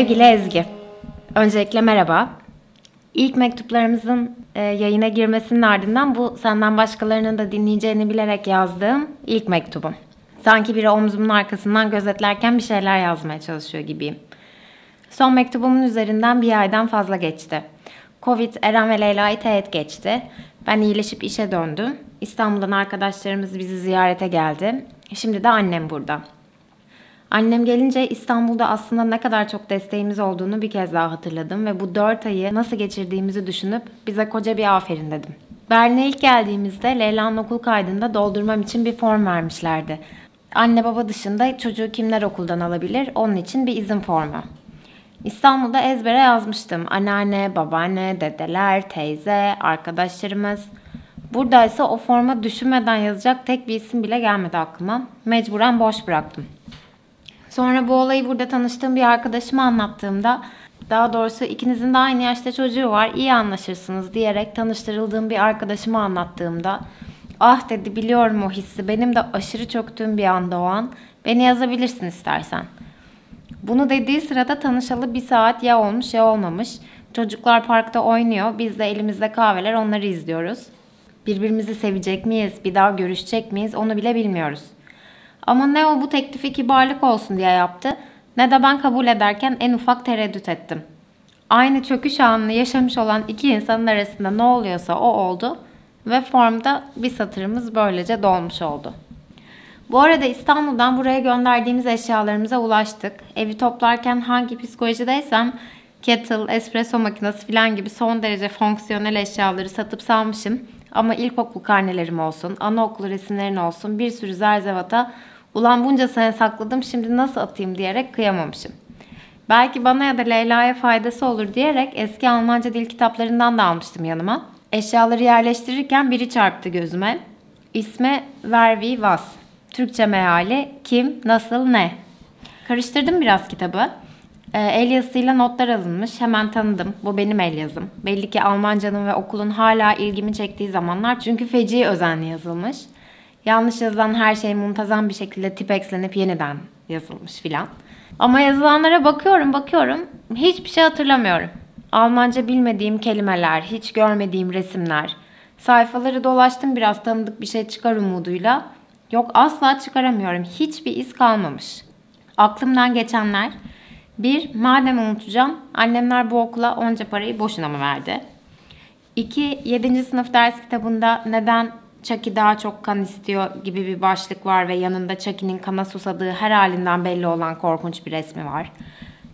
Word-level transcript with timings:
Sevgili 0.00 0.22
Ezgi, 0.22 0.64
öncelikle 1.34 1.80
merhaba. 1.80 2.28
İlk 3.14 3.36
mektuplarımızın 3.36 4.36
e, 4.54 4.62
yayına 4.62 5.08
girmesinin 5.08 5.62
ardından 5.62 6.14
bu 6.14 6.38
senden 6.42 6.76
başkalarının 6.76 7.38
da 7.38 7.52
dinleyeceğini 7.52 8.10
bilerek 8.10 8.46
yazdığım 8.46 9.08
ilk 9.26 9.48
mektubum. 9.48 9.94
Sanki 10.44 10.74
biri 10.74 10.90
omzumun 10.90 11.28
arkasından 11.28 11.90
gözetlerken 11.90 12.58
bir 12.58 12.62
şeyler 12.62 12.98
yazmaya 12.98 13.40
çalışıyor 13.40 13.84
gibiyim. 13.84 14.18
Son 15.10 15.34
mektubumun 15.34 15.82
üzerinden 15.82 16.42
bir 16.42 16.60
aydan 16.60 16.86
fazla 16.86 17.16
geçti. 17.16 17.62
Covid 18.22 18.54
Eren 18.62 18.90
ve 18.90 19.00
Leyla'yı 19.00 19.40
teğet 19.40 19.72
geçti. 19.72 20.22
Ben 20.66 20.80
iyileşip 20.80 21.24
işe 21.24 21.52
döndüm. 21.52 21.96
İstanbul'dan 22.20 22.70
arkadaşlarımız 22.70 23.58
bizi 23.58 23.78
ziyarete 23.78 24.28
geldi. 24.28 24.84
Şimdi 25.14 25.44
de 25.44 25.48
annem 25.48 25.90
burada. 25.90 26.20
Annem 27.30 27.64
gelince 27.64 28.08
İstanbul'da 28.08 28.68
aslında 28.68 29.04
ne 29.04 29.20
kadar 29.20 29.48
çok 29.48 29.70
desteğimiz 29.70 30.18
olduğunu 30.18 30.62
bir 30.62 30.70
kez 30.70 30.92
daha 30.92 31.10
hatırladım 31.10 31.66
ve 31.66 31.80
bu 31.80 31.94
dört 31.94 32.26
ayı 32.26 32.54
nasıl 32.54 32.76
geçirdiğimizi 32.76 33.46
düşünüp 33.46 33.82
bize 34.06 34.28
koca 34.28 34.56
bir 34.56 34.76
aferin 34.76 35.10
dedim. 35.10 35.34
Berlin'e 35.70 36.08
ilk 36.08 36.20
geldiğimizde 36.20 36.98
Leyla'nın 36.98 37.36
okul 37.36 37.58
kaydında 37.58 38.14
doldurmam 38.14 38.62
için 38.62 38.84
bir 38.84 38.96
form 38.96 39.26
vermişlerdi. 39.26 39.98
Anne 40.54 40.84
baba 40.84 41.08
dışında 41.08 41.58
çocuğu 41.58 41.90
kimler 41.92 42.22
okuldan 42.22 42.60
alabilir 42.60 43.10
onun 43.14 43.36
için 43.36 43.66
bir 43.66 43.76
izin 43.76 44.00
formu. 44.00 44.42
İstanbul'da 45.24 45.80
ezbere 45.80 46.18
yazmıştım. 46.18 46.86
Anneanne, 46.90 47.56
babaanne, 47.56 48.20
dedeler, 48.20 48.88
teyze, 48.88 49.54
arkadaşlarımız. 49.60 50.68
Buradaysa 51.34 51.84
o 51.84 51.96
forma 51.96 52.42
düşünmeden 52.42 52.96
yazacak 52.96 53.46
tek 53.46 53.68
bir 53.68 53.74
isim 53.74 54.02
bile 54.02 54.18
gelmedi 54.18 54.58
aklıma. 54.58 55.02
Mecburen 55.24 55.80
boş 55.80 56.06
bıraktım. 56.06 56.46
Sonra 57.50 57.88
bu 57.88 57.94
olayı 57.94 58.28
burada 58.28 58.48
tanıştığım 58.48 58.96
bir 58.96 59.02
arkadaşıma 59.02 59.62
anlattığımda 59.62 60.42
daha 60.90 61.12
doğrusu 61.12 61.44
ikinizin 61.44 61.94
de 61.94 61.98
aynı 61.98 62.22
yaşta 62.22 62.52
çocuğu 62.52 62.90
var 62.90 63.10
iyi 63.14 63.32
anlaşırsınız 63.32 64.14
diyerek 64.14 64.56
tanıştırıldığım 64.56 65.30
bir 65.30 65.44
arkadaşıma 65.44 66.02
anlattığımda 66.02 66.80
ah 67.40 67.68
dedi 67.68 67.96
biliyorum 67.96 68.42
o 68.42 68.50
hissi 68.50 68.88
benim 68.88 69.14
de 69.14 69.22
aşırı 69.32 69.68
çöktüğüm 69.68 70.16
bir 70.16 70.24
anda 70.24 70.60
o 70.60 70.64
an 70.64 70.92
beni 71.24 71.42
yazabilirsin 71.42 72.06
istersen. 72.06 72.64
Bunu 73.62 73.90
dediği 73.90 74.20
sırada 74.20 74.58
tanışalı 74.58 75.14
bir 75.14 75.20
saat 75.20 75.62
ya 75.62 75.80
olmuş 75.80 76.14
ya 76.14 76.26
olmamış. 76.26 76.70
Çocuklar 77.12 77.66
parkta 77.66 78.00
oynuyor 78.00 78.58
biz 78.58 78.78
de 78.78 78.84
elimizde 78.84 79.32
kahveler 79.32 79.74
onları 79.74 80.06
izliyoruz. 80.06 80.66
Birbirimizi 81.26 81.74
sevecek 81.74 82.26
miyiz 82.26 82.52
bir 82.64 82.74
daha 82.74 82.90
görüşecek 82.90 83.52
miyiz 83.52 83.74
onu 83.74 83.96
bile 83.96 84.14
bilmiyoruz.'' 84.14 84.79
Ama 85.46 85.66
ne 85.66 85.86
o 85.86 86.00
bu 86.00 86.08
teklifi 86.08 86.52
kibarlık 86.52 87.04
olsun 87.04 87.36
diye 87.36 87.50
yaptı 87.50 87.96
ne 88.36 88.50
de 88.50 88.62
ben 88.62 88.80
kabul 88.80 89.06
ederken 89.06 89.56
en 89.60 89.72
ufak 89.72 90.04
tereddüt 90.04 90.48
ettim. 90.48 90.82
Aynı 91.50 91.82
çöküş 91.82 92.20
anını 92.20 92.52
yaşamış 92.52 92.98
olan 92.98 93.22
iki 93.28 93.48
insanın 93.48 93.86
arasında 93.86 94.30
ne 94.30 94.42
oluyorsa 94.42 94.98
o 94.98 95.06
oldu 95.06 95.58
ve 96.06 96.20
formda 96.20 96.82
bir 96.96 97.10
satırımız 97.10 97.74
böylece 97.74 98.22
dolmuş 98.22 98.62
oldu. 98.62 98.94
Bu 99.90 100.00
arada 100.00 100.24
İstanbul'dan 100.24 100.98
buraya 100.98 101.18
gönderdiğimiz 101.18 101.86
eşyalarımıza 101.86 102.58
ulaştık. 102.58 103.12
Evi 103.36 103.58
toplarken 103.58 104.20
hangi 104.20 104.58
psikolojideysem 104.58 105.52
kettle, 106.02 106.54
espresso 106.54 106.98
makinesi 106.98 107.46
falan 107.46 107.76
gibi 107.76 107.90
son 107.90 108.22
derece 108.22 108.48
fonksiyonel 108.48 109.14
eşyaları 109.16 109.68
satıp 109.68 110.02
salmışım. 110.02 110.60
Ama 110.92 111.14
ilkokul 111.14 111.60
karnelerim 111.60 112.20
olsun, 112.20 112.56
anaokulu 112.60 113.08
resimlerin 113.08 113.56
olsun 113.56 113.98
bir 113.98 114.10
sürü 114.10 114.34
zerzevata 114.34 115.12
ulan 115.54 115.84
bunca 115.84 116.08
sene 116.08 116.32
sakladım 116.32 116.82
şimdi 116.82 117.16
nasıl 117.16 117.40
atayım 117.40 117.78
diyerek 117.78 118.14
kıyamamışım. 118.14 118.72
Belki 119.48 119.84
bana 119.84 120.04
ya 120.04 120.18
da 120.18 120.22
Leyla'ya 120.22 120.74
faydası 120.74 121.26
olur 121.26 121.54
diyerek 121.54 121.92
eski 121.96 122.30
Almanca 122.30 122.74
dil 122.74 122.86
kitaplarından 122.86 123.58
da 123.58 123.64
almıştım 123.64 124.04
yanıma. 124.04 124.46
Eşyaları 124.72 125.22
yerleştirirken 125.22 126.10
biri 126.10 126.30
çarptı 126.30 126.68
gözüme. 126.68 127.18
İsmi 127.74 128.24
Ver 128.44 128.80
wie 128.80 128.94
was. 128.94 129.24
Türkçe 129.70 130.06
meali 130.06 130.68
kim, 130.84 131.20
nasıl, 131.24 131.66
ne. 131.66 131.92
Karıştırdım 132.68 133.20
biraz 133.20 133.48
kitabı. 133.48 133.90
E, 134.54 134.60
el 134.60 134.90
yazısıyla 134.90 135.34
notlar 135.34 135.68
alınmış. 135.68 136.20
Hemen 136.20 136.50
tanıdım. 136.50 136.94
Bu 137.04 137.16
benim 137.16 137.40
el 137.40 137.56
yazım. 137.56 137.90
Belli 138.04 138.30
ki 138.30 138.42
Almancanın 138.42 139.06
ve 139.06 139.14
okulun 139.14 139.50
hala 139.50 139.94
ilgimi 139.94 140.34
çektiği 140.34 140.70
zamanlar 140.70 141.20
çünkü 141.20 141.46
feci 141.46 141.86
özenli 141.86 142.26
yazılmış. 142.26 142.76
Yanlış 143.44 143.80
yazılan 143.80 144.14
her 144.14 144.34
şey 144.34 144.54
muntazam 144.54 145.08
bir 145.08 145.14
şekilde 145.14 145.54
tipexlenip 145.54 146.16
yeniden 146.16 146.56
yazılmış 146.88 147.40
filan. 147.40 147.66
Ama 148.18 148.40
yazılanlara 148.40 149.04
bakıyorum 149.04 149.52
bakıyorum 149.52 150.06
hiçbir 150.34 150.68
şey 150.68 150.84
hatırlamıyorum. 150.84 151.50
Almanca 151.92 152.48
bilmediğim 152.48 152.98
kelimeler, 152.98 153.62
hiç 153.62 153.92
görmediğim 153.92 154.52
resimler. 154.52 155.16
Sayfaları 155.58 156.24
dolaştım 156.24 156.76
biraz 156.76 157.02
tanıdık 157.02 157.40
bir 157.40 157.46
şey 157.46 157.68
çıkar 157.68 157.96
umuduyla. 157.96 158.66
Yok 159.12 159.30
asla 159.34 159.78
çıkaramıyorum. 159.78 160.44
Hiçbir 160.44 160.96
iz 160.96 161.12
kalmamış. 161.12 161.84
Aklımdan 162.36 162.94
geçenler 162.94 163.50
bir, 164.18 164.54
madem 164.54 164.98
unutacağım, 164.98 165.56
annemler 165.74 166.30
bu 166.30 166.40
okula 166.40 166.76
onca 166.76 167.08
parayı 167.08 167.38
boşuna 167.38 167.68
mı 167.68 167.80
verdi? 167.80 168.20
İki, 169.16 169.58
7. 169.64 170.04
sınıf 170.04 170.32
ders 170.32 170.60
kitabında 170.60 171.22
neden 171.26 171.70
Chucky 172.02 172.36
daha 172.36 172.58
çok 172.58 172.82
kan 172.82 173.02
istiyor 173.02 173.64
gibi 173.64 173.86
bir 173.86 174.00
başlık 174.00 174.46
var 174.46 174.68
ve 174.68 174.74
yanında 174.74 175.18
Chucky'nin 175.18 175.58
kana 175.58 175.84
susadığı 175.84 176.30
her 176.30 176.50
halinden 176.50 177.04
belli 177.04 177.26
olan 177.26 177.58
korkunç 177.58 178.06
bir 178.06 178.10
resmi 178.10 178.46
var. 178.46 178.72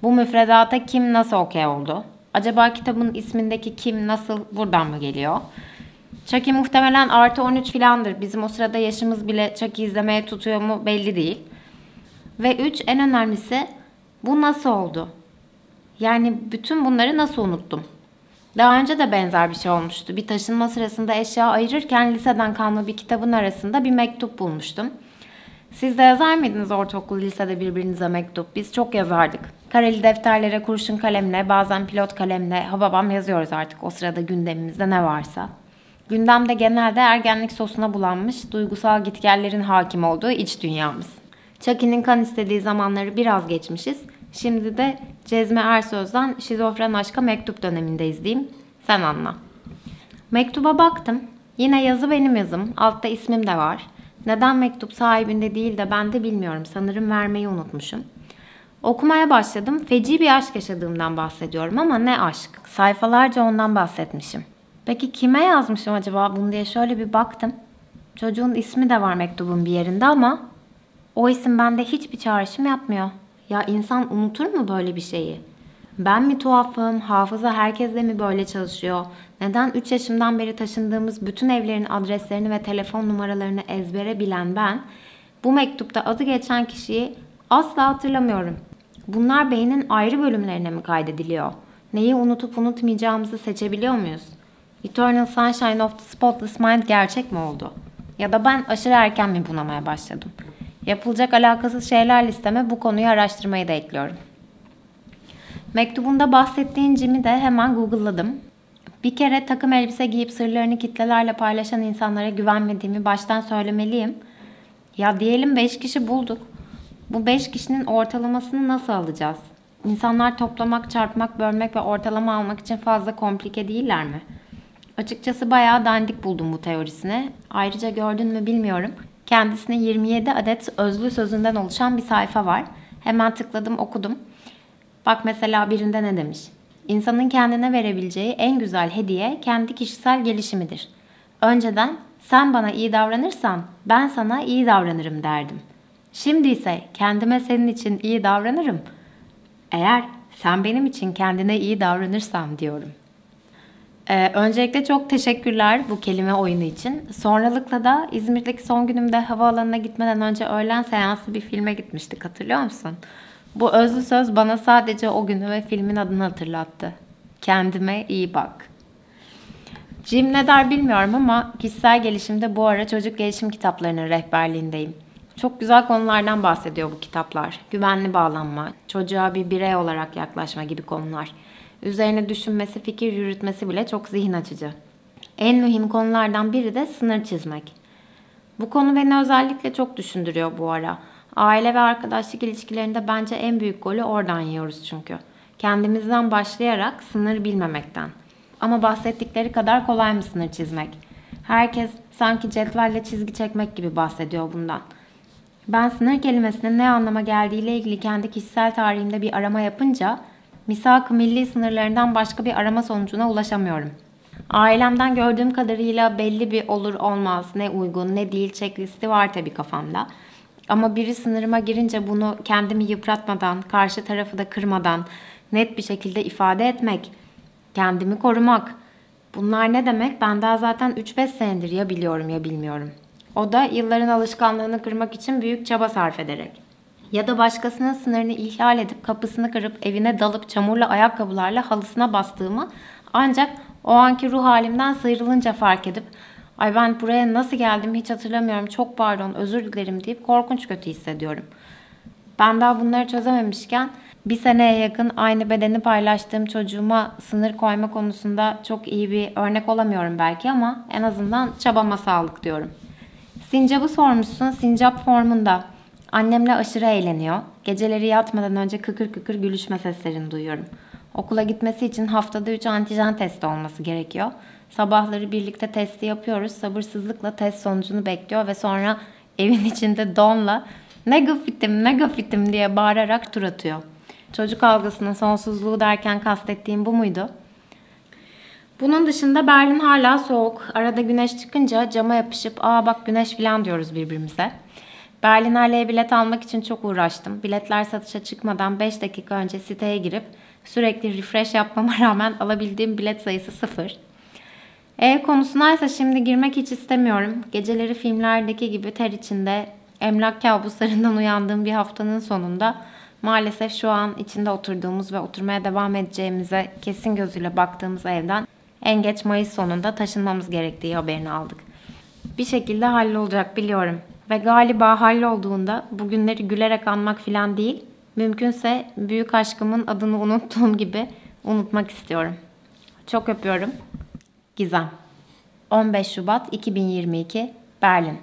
Bu 0.03 0.13
müfredata 0.13 0.87
kim 0.87 1.13
nasıl 1.13 1.37
okey 1.37 1.67
oldu? 1.67 2.05
Acaba 2.35 2.73
kitabın 2.73 3.15
ismindeki 3.15 3.77
kim 3.77 4.07
nasıl 4.07 4.41
buradan 4.53 4.87
mı 4.87 4.99
geliyor? 4.99 5.41
Chucky 6.27 6.57
muhtemelen 6.57 7.09
artı 7.09 7.43
13 7.43 7.73
filandır. 7.73 8.21
Bizim 8.21 8.45
o 8.45 8.49
sırada 8.49 8.79
yaşımız 8.79 9.29
bile 9.29 9.55
Chucky 9.59 9.89
izlemeye 9.89 10.27
tutuyor 10.27 10.61
mu 10.61 10.83
belli 10.87 11.17
değil. 11.17 11.39
Ve 12.41 12.57
3 12.57 12.83
en 12.87 13.01
önemlisi 13.01 13.67
bu 14.25 14.41
nasıl 14.41 14.71
oldu? 14.71 15.09
Yani 16.01 16.39
bütün 16.53 16.85
bunları 16.85 17.17
nasıl 17.17 17.43
unuttum? 17.43 17.85
Daha 18.59 18.81
önce 18.81 18.99
de 18.99 19.13
benzer 19.13 19.51
bir 19.51 19.55
şey 19.55 19.71
olmuştu. 19.71 20.17
Bir 20.17 20.27
taşınma 20.27 20.69
sırasında 20.69 21.15
eşya 21.15 21.47
ayırırken 21.47 22.15
liseden 22.15 22.55
kalma 22.55 22.87
bir 22.87 22.97
kitabın 22.97 23.33
arasında 23.33 23.85
bir 23.85 23.91
mektup 23.91 24.39
bulmuştum. 24.39 24.91
Siz 25.73 25.99
de 25.99 26.03
yazar 26.03 26.35
mıydınız 26.35 26.71
ortaokul, 26.71 27.21
lisede 27.21 27.61
birbirinize 27.61 28.09
mektup? 28.09 28.57
Biz 28.57 28.73
çok 28.73 28.95
yazardık. 28.95 29.41
Kareli 29.71 30.03
defterlere, 30.03 30.63
kurşun 30.63 30.97
kalemle, 30.97 31.49
bazen 31.49 31.87
pilot 31.87 32.15
kalemle, 32.15 32.63
hababam 32.63 33.11
yazıyoruz 33.11 33.53
artık 33.53 33.85
o 33.85 33.91
sırada 33.91 34.21
gündemimizde 34.21 34.91
ne 34.91 35.05
varsa. 35.05 35.49
Gündemde 36.09 36.55
genelde 36.55 37.01
ergenlik 37.01 37.53
sosuna 37.53 37.95
bulanmış, 37.95 38.53
duygusal 38.53 39.05
gitgellerin 39.05 39.61
hakim 39.61 40.05
olduğu 40.05 40.31
iç 40.31 40.63
dünyamız. 40.63 41.09
Chucky'nin 41.61 42.03
kan 42.03 42.21
istediği 42.21 42.61
zamanları 42.61 43.17
biraz 43.17 43.49
geçmişiz. 43.49 44.03
Şimdi 44.37 44.77
de 44.77 44.99
Cezme 45.25 45.61
Ersöz'den 45.61 46.35
Şizofren 46.39 46.93
Aşka 46.93 47.21
Mektup 47.21 47.63
dönemindeyiz 47.63 48.25
diyeyim. 48.25 48.49
Sen 48.87 49.01
anla. 49.01 49.35
Mektuba 50.31 50.79
baktım. 50.79 51.21
Yine 51.59 51.85
yazı 51.85 52.11
benim 52.11 52.37
yazım. 52.37 52.73
Altta 52.77 53.09
ismim 53.09 53.47
de 53.47 53.57
var. 53.57 53.87
Neden 54.27 54.57
mektup 54.57 54.93
sahibinde 54.93 55.55
değil 55.55 55.79
de 55.79 55.91
ben 55.91 56.13
de 56.13 56.23
bilmiyorum. 56.23 56.67
Sanırım 56.67 57.11
vermeyi 57.11 57.49
unutmuşum. 57.49 58.05
Okumaya 58.83 59.31
başladım. 59.31 59.85
Feci 59.85 60.21
bir 60.21 60.37
aşk 60.37 60.55
yaşadığımdan 60.55 61.17
bahsediyorum 61.17 61.79
ama 61.79 61.99
ne 61.99 62.21
aşk? 62.21 62.51
Sayfalarca 62.65 63.43
ondan 63.43 63.75
bahsetmişim. 63.75 64.45
Peki 64.85 65.13
kime 65.13 65.45
yazmışım 65.45 65.95
acaba 65.95 66.37
bunu 66.37 66.53
diye 66.53 66.65
şöyle 66.65 66.99
bir 66.99 67.13
baktım. 67.13 67.53
Çocuğun 68.17 68.55
ismi 68.55 68.91
de 68.91 69.01
var 69.01 69.15
mektubun 69.15 69.65
bir 69.65 69.71
yerinde 69.71 70.07
ama 70.07 70.41
o 71.15 71.29
isim 71.29 71.59
bende 71.59 71.85
hiçbir 71.85 72.19
çağrışım 72.19 72.67
yapmıyor. 72.67 73.11
Ya 73.49 73.63
insan 73.63 74.15
unutur 74.15 74.47
mu 74.47 74.69
böyle 74.69 74.97
bir 74.97 75.01
şeyi? 75.01 75.41
Ben 75.99 76.23
mi 76.23 76.39
tuhafım? 76.39 77.01
Hafıza 77.01 77.53
herkesle 77.53 78.03
mi 78.03 78.19
böyle 78.19 78.45
çalışıyor? 78.47 79.07
Neden 79.41 79.71
3 79.71 79.93
yaşımdan 79.93 80.39
beri 80.39 80.57
taşındığımız 80.57 81.27
bütün 81.27 81.49
evlerin 81.49 81.85
adreslerini 81.85 82.51
ve 82.51 82.63
telefon 82.63 83.09
numaralarını 83.09 83.61
ezbere 83.69 84.21
bilen 84.21 84.57
ben 84.57 84.81
bu 85.45 85.53
mektupta 85.53 86.01
adı 86.01 86.23
geçen 86.23 86.65
kişiyi 86.65 87.15
asla 87.51 87.87
hatırlamıyorum. 87.89 88.57
Bunlar 89.09 89.51
beynin 89.51 89.87
ayrı 89.89 90.23
bölümlerine 90.23 90.71
mi 90.71 90.83
kaydediliyor? 90.83 91.53
Neyi 91.93 92.15
unutup 92.15 92.59
unutmayacağımızı 92.59 93.39
seçebiliyor 93.39 93.95
muyuz? 93.95 94.23
Eternal 94.85 95.27
Sunshine 95.27 95.83
of 95.83 95.99
the 95.99 96.05
Spotless 96.05 96.61
Mind 96.61 96.83
gerçek 96.83 97.33
mi 97.33 97.39
oldu? 97.39 97.73
Ya 98.19 98.33
da 98.33 98.45
ben 98.45 98.65
aşırı 98.69 98.95
erken 98.95 99.31
mi 99.31 99.45
bunamaya 99.51 99.87
başladım? 99.87 100.31
Yapılacak 100.87 101.35
alakasız 101.35 101.89
şeyler 101.89 102.29
listeme 102.29 102.71
bu 102.71 102.81
konuyu 102.81 103.07
araştırmayı 103.07 103.69
da 103.69 103.73
ekliyorum. 103.73 104.17
Mektubunda 105.75 106.33
bahsettiğin 106.33 106.97
Jim'i 106.97 107.25
de 107.25 107.39
hemen 107.39 107.75
Google'ladım. 107.75 108.37
Bir 109.05 109.17
kere 109.17 109.47
takım 109.47 109.73
elbise 109.73 110.07
giyip 110.07 110.31
sırlarını 110.31 110.79
kitlelerle 110.79 111.33
paylaşan 111.33 111.83
insanlara 111.83 112.29
güvenmediğimi 112.29 113.05
baştan 113.05 113.41
söylemeliyim. 113.41 114.15
Ya 114.97 115.21
diyelim 115.21 115.57
5 115.57 115.79
kişi 115.79 116.09
bulduk. 116.09 116.39
Bu 117.11 117.27
5 117.27 117.51
kişinin 117.51 117.85
ortalamasını 117.85 118.69
nasıl 118.69 118.93
alacağız? 118.93 119.39
İnsanlar 119.85 120.39
toplamak, 120.39 120.91
çarpmak, 120.91 121.39
bölmek 121.39 121.77
ve 121.77 121.81
ortalama 121.81 122.35
almak 122.35 122.61
için 122.61 122.77
fazla 122.77 123.17
komplike 123.17 123.69
değiller 123.69 124.05
mi? 124.05 124.23
Açıkçası 124.99 125.51
bayağı 125.51 125.85
dandik 125.85 126.25
buldum 126.25 126.53
bu 126.53 126.61
teorisini. 126.61 127.33
Ayrıca 127.51 127.91
gördün 127.91 128.27
mü 128.27 128.47
bilmiyorum. 128.47 128.93
Kendisine 129.27 129.77
27 129.77 130.33
adet 130.33 130.69
özlü 130.79 131.11
sözünden 131.11 131.55
oluşan 131.55 131.97
bir 131.97 132.03
sayfa 132.03 132.47
var. 132.47 132.65
Hemen 133.01 133.35
tıkladım 133.35 133.79
okudum. 133.79 134.19
Bak 135.07 135.25
mesela 135.25 135.71
birinde 135.71 136.03
ne 136.03 136.17
demiş? 136.17 136.41
İnsanın 136.89 137.29
kendine 137.29 137.73
verebileceği 137.73 138.33
en 138.33 138.59
güzel 138.59 138.91
hediye 138.91 139.41
kendi 139.43 139.75
kişisel 139.75 140.25
gelişimidir. 140.25 140.89
Önceden 141.43 141.97
sen 142.21 142.55
bana 142.55 142.71
iyi 142.71 142.93
davranırsan 142.93 143.63
ben 143.87 144.09
sana 144.09 144.43
iyi 144.43 144.67
davranırım 144.67 145.23
derdim. 145.23 145.61
Şimdi 146.13 146.49
ise 146.49 146.81
kendime 146.95 147.41
senin 147.41 147.69
için 147.69 148.01
iyi 148.03 148.23
davranırım. 148.23 148.81
Eğer 149.73 150.05
sen 150.37 150.65
benim 150.65 150.87
için 150.87 151.13
kendine 151.13 151.61
iyi 151.61 151.81
davranırsan 151.81 152.59
diyorum. 152.59 152.89
Ee, 154.11 154.31
öncelikle 154.35 154.85
çok 154.85 155.11
teşekkürler 155.11 155.83
bu 155.91 156.01
kelime 156.01 156.35
oyunu 156.35 156.63
için. 156.63 157.09
Sonralıkla 157.13 157.85
da 157.85 158.09
İzmir'deki 158.13 158.63
son 158.63 158.87
günümde 158.87 159.21
havaalanına 159.21 159.77
gitmeden 159.77 160.21
önce 160.21 160.47
öğlen 160.47 160.83
seansı 160.83 161.35
bir 161.35 161.41
filme 161.41 161.75
gitmiştik 161.75 162.25
hatırlıyor 162.25 162.61
musun? 162.61 162.97
Bu 163.55 163.73
özlü 163.73 164.03
söz 164.03 164.37
bana 164.37 164.57
sadece 164.59 165.11
o 165.11 165.27
günü 165.27 165.51
ve 165.51 165.63
filmin 165.63 165.97
adını 165.97 166.23
hatırlattı. 166.23 166.93
Kendime 167.41 168.05
iyi 168.09 168.35
bak. 168.35 168.69
Jim 170.05 170.33
ne 170.33 170.47
der 170.47 170.71
bilmiyorum 170.71 171.15
ama 171.15 171.53
kişisel 171.59 172.03
gelişimde 172.03 172.57
bu 172.57 172.67
ara 172.67 172.87
çocuk 172.87 173.19
gelişim 173.19 173.51
kitaplarının 173.51 174.09
rehberliğindeyim. 174.09 174.95
Çok 175.37 175.61
güzel 175.61 175.87
konulardan 175.87 176.43
bahsediyor 176.43 176.93
bu 176.93 177.01
kitaplar. 177.01 177.61
Güvenli 177.71 178.15
bağlanma, 178.15 178.69
çocuğa 178.89 179.35
bir 179.35 179.51
birey 179.51 179.77
olarak 179.77 180.17
yaklaşma 180.17 180.65
gibi 180.65 180.83
konular. 180.83 181.31
Üzerine 181.83 182.29
düşünmesi, 182.29 182.83
fikir 182.83 183.13
yürütmesi 183.13 183.69
bile 183.69 183.87
çok 183.87 184.09
zihin 184.09 184.33
açıcı. 184.33 184.71
En 185.39 185.57
mühim 185.57 185.89
konulardan 185.89 186.53
biri 186.53 186.75
de 186.75 186.87
sınır 186.87 187.25
çizmek. 187.25 187.73
Bu 188.61 188.71
konu 188.71 188.97
beni 188.97 189.19
özellikle 189.19 189.73
çok 189.75 189.97
düşündürüyor 189.97 190.53
bu 190.59 190.71
ara. 190.71 190.99
Aile 191.37 191.75
ve 191.75 191.79
arkadaşlık 191.79 192.43
ilişkilerinde 192.43 193.09
bence 193.09 193.35
en 193.35 193.61
büyük 193.61 193.83
golü 193.83 194.05
oradan 194.05 194.41
yiyoruz 194.41 194.85
çünkü. 194.85 195.19
Kendimizden 195.59 196.31
başlayarak 196.31 197.03
sınır 197.03 197.45
bilmemekten. 197.45 198.09
Ama 198.61 198.83
bahsettikleri 198.83 199.53
kadar 199.53 199.87
kolay 199.87 200.13
mı 200.15 200.23
sınır 200.23 200.49
çizmek? 200.49 200.89
Herkes 201.43 201.91
sanki 202.13 202.51
cetvelle 202.51 203.05
çizgi 203.05 203.35
çekmek 203.35 203.77
gibi 203.77 203.97
bahsediyor 203.97 204.53
bundan. 204.53 204.81
Ben 205.69 205.89
sınır 205.89 206.23
kelimesinin 206.23 206.79
ne 206.79 206.91
anlama 206.91 207.21
geldiğiyle 207.21 207.77
ilgili 207.77 208.01
kendi 208.01 208.31
kişisel 208.31 208.75
tarihimde 208.75 209.23
bir 209.23 209.37
arama 209.37 209.61
yapınca 209.61 210.21
misak 210.67 211.11
milli 211.11 211.47
sınırlarından 211.47 212.15
başka 212.15 212.45
bir 212.45 212.61
arama 212.61 212.83
sonucuna 212.83 213.31
ulaşamıyorum. 213.31 213.91
Ailemden 214.51 215.15
gördüğüm 215.15 215.53
kadarıyla 215.53 216.19
belli 216.19 216.51
bir 216.51 216.69
olur 216.69 216.95
olmaz, 216.95 217.47
ne 217.55 217.71
uygun 217.71 218.17
ne 218.17 218.33
değil 218.33 218.53
checklisti 218.53 219.09
var 219.09 219.33
tabii 219.33 219.55
kafamda. 219.55 220.07
Ama 220.69 220.97
biri 220.97 221.15
sınırıma 221.15 221.59
girince 221.59 222.09
bunu 222.09 222.37
kendimi 222.45 222.85
yıpratmadan, 222.85 223.63
karşı 223.63 224.05
tarafı 224.05 224.39
da 224.39 224.49
kırmadan 224.49 225.05
net 225.53 225.79
bir 225.79 225.83
şekilde 225.83 226.25
ifade 226.25 226.69
etmek, 226.69 227.11
kendimi 227.75 228.19
korumak. 228.19 228.75
Bunlar 229.35 229.73
ne 229.73 229.87
demek? 229.87 230.21
Ben 230.21 230.43
daha 230.43 230.59
zaten 230.59 230.93
3-5 230.93 231.29
senedir 231.29 231.71
ya 231.71 231.89
biliyorum 231.89 232.29
ya 232.29 232.45
bilmiyorum. 232.45 232.91
O 233.35 233.53
da 233.53 233.65
yılların 233.65 234.09
alışkanlığını 234.09 234.83
kırmak 234.83 235.15
için 235.15 235.43
büyük 235.43 235.67
çaba 235.67 235.89
sarf 235.89 236.21
ederek. 236.21 236.66
Ya 237.13 237.27
da 237.27 237.39
başkasının 237.39 237.93
sınırını 237.93 238.33
ihlal 238.33 238.79
edip 238.79 239.05
kapısını 239.05 239.51
kırıp 239.51 239.87
evine 239.87 240.19
dalıp 240.19 240.49
çamurla 240.49 240.89
ayakkabılarla 240.89 241.71
halısına 241.71 242.13
bastığımı 242.13 242.69
ancak 243.13 243.51
o 243.85 243.93
anki 243.93 244.31
ruh 244.31 244.45
halimden 244.45 244.93
sıyrılınca 244.93 245.53
fark 245.53 245.87
edip 245.87 246.05
ay 246.59 246.75
ben 246.75 247.01
buraya 247.01 247.33
nasıl 247.33 247.57
geldim 247.57 247.95
hiç 247.95 248.11
hatırlamıyorum 248.11 248.67
çok 248.67 248.97
pardon 248.97 249.35
özür 249.35 249.73
dilerim 249.73 250.05
deyip 250.05 250.27
korkunç 250.27 250.69
kötü 250.69 250.91
hissediyorum. 250.91 251.45
Ben 252.39 252.61
daha 252.61 252.81
bunları 252.81 253.09
çözememişken 253.09 253.91
bir 254.27 254.37
seneye 254.37 254.79
yakın 254.79 255.11
aynı 255.17 255.51
bedeni 255.51 255.81
paylaştığım 255.81 256.47
çocuğuma 256.47 257.15
sınır 257.21 257.57
koyma 257.57 257.91
konusunda 257.91 258.59
çok 258.69 258.89
iyi 258.89 259.11
bir 259.11 259.33
örnek 259.37 259.69
olamıyorum 259.69 260.19
belki 260.19 260.51
ama 260.51 260.85
en 260.91 261.03
azından 261.03 261.51
çabama 261.59 261.97
sağlık 261.97 262.43
diyorum. 262.43 262.71
Sincap'ı 263.51 263.89
sormuşsun. 263.89 264.51
Sincap 264.51 265.05
formunda. 265.05 265.76
Annemle 266.17 266.55
aşırı 266.55 266.85
eğleniyor. 266.85 267.43
Geceleri 267.65 268.07
yatmadan 268.07 268.57
önce 268.57 268.79
kıkır 268.79 269.13
kıkır 269.13 269.35
gülüşme 269.35 269.79
seslerini 269.79 270.31
duyuyorum. 270.31 270.65
Okula 271.15 271.43
gitmesi 271.43 271.87
için 271.87 272.07
haftada 272.07 272.51
3 272.51 272.67
antijen 272.67 273.17
testi 273.17 273.47
olması 273.47 273.83
gerekiyor. 273.83 274.33
Sabahları 274.71 275.33
birlikte 275.33 275.73
testi 275.73 276.07
yapıyoruz. 276.07 276.53
Sabırsızlıkla 276.53 277.37
test 277.37 277.63
sonucunu 277.63 278.07
bekliyor 278.07 278.47
ve 278.47 278.55
sonra 278.55 278.97
evin 279.39 279.65
içinde 279.65 280.17
donla 280.17 280.67
negafitim 281.07 281.85
negafitim 281.85 282.53
diye 282.53 282.77
bağırarak 282.77 283.33
tur 283.33 283.43
atıyor. 283.43 283.83
Çocuk 284.33 284.63
algısının 284.63 285.13
sonsuzluğu 285.13 285.81
derken 285.81 286.21
kastettiğim 286.21 286.87
bu 286.87 286.93
muydu? 286.93 287.31
Bunun 288.81 289.07
dışında 289.07 289.47
Berlin 289.47 289.79
hala 289.79 290.19
soğuk. 290.19 290.63
Arada 290.75 291.01
güneş 291.01 291.39
çıkınca 291.39 291.91
cama 291.91 292.15
yapışıp 292.15 292.65
aa 292.65 292.87
bak 292.87 293.07
güneş 293.07 293.37
falan 293.37 293.65
diyoruz 293.65 293.95
birbirimize. 293.95 294.66
Berlinale'ye 295.23 295.89
bilet 295.89 296.13
almak 296.13 296.43
için 296.43 296.61
çok 296.61 296.85
uğraştım. 296.85 297.43
Biletler 297.43 297.85
satışa 297.85 298.25
çıkmadan 298.25 298.81
5 298.81 299.01
dakika 299.01 299.35
önce 299.35 299.59
siteye 299.59 299.99
girip 299.99 300.23
sürekli 300.65 301.19
refresh 301.19 301.55
yapmama 301.55 301.93
rağmen 302.01 302.35
alabildiğim 302.41 302.99
bilet 302.99 303.23
sayısı 303.23 303.53
sıfır. 303.53 303.97
Ev 304.99 305.23
konusuna 305.23 305.89
şimdi 305.89 306.25
girmek 306.25 306.57
hiç 306.57 306.73
istemiyorum. 306.73 307.35
Geceleri 307.53 307.95
filmlerdeki 307.95 308.71
gibi 308.71 308.91
ter 308.91 309.11
içinde 309.11 309.67
emlak 310.01 310.43
kabuslarından 310.43 311.17
uyandığım 311.17 311.65
bir 311.65 311.73
haftanın 311.73 312.19
sonunda 312.19 312.75
maalesef 313.23 313.73
şu 313.73 313.91
an 313.91 314.15
içinde 314.19 314.51
oturduğumuz 314.51 315.13
ve 315.13 315.21
oturmaya 315.21 315.65
devam 315.65 315.95
edeceğimize 315.95 316.73
kesin 316.83 317.17
gözüyle 317.17 317.57
baktığımız 317.57 318.07
evden 318.07 318.47
en 318.83 319.03
geç 319.03 319.25
Mayıs 319.25 319.55
sonunda 319.55 319.95
taşınmamız 319.95 320.51
gerektiği 320.51 320.97
haberini 320.97 321.31
aldık. 321.31 321.59
Bir 322.39 322.45
şekilde 322.45 322.87
hallolacak 322.87 323.57
biliyorum. 323.57 324.01
Ve 324.31 324.39
galiba 324.39 325.01
hallolduğunda 325.01 325.85
bugünleri 325.91 326.49
gülerek 326.49 326.89
anmak 326.89 327.21
falan 327.21 327.57
değil, 327.57 327.85
mümkünse 328.17 328.87
büyük 328.97 329.35
aşkımın 329.35 329.87
adını 329.87 330.19
unuttuğum 330.19 330.77
gibi 330.77 331.09
unutmak 331.45 331.91
istiyorum. 331.91 332.35
Çok 333.07 333.29
öpüyorum. 333.29 333.71
Gizem 334.57 334.91
15 335.71 336.07
Şubat 336.07 336.53
2022 336.53 337.53
Berlin 337.83 338.19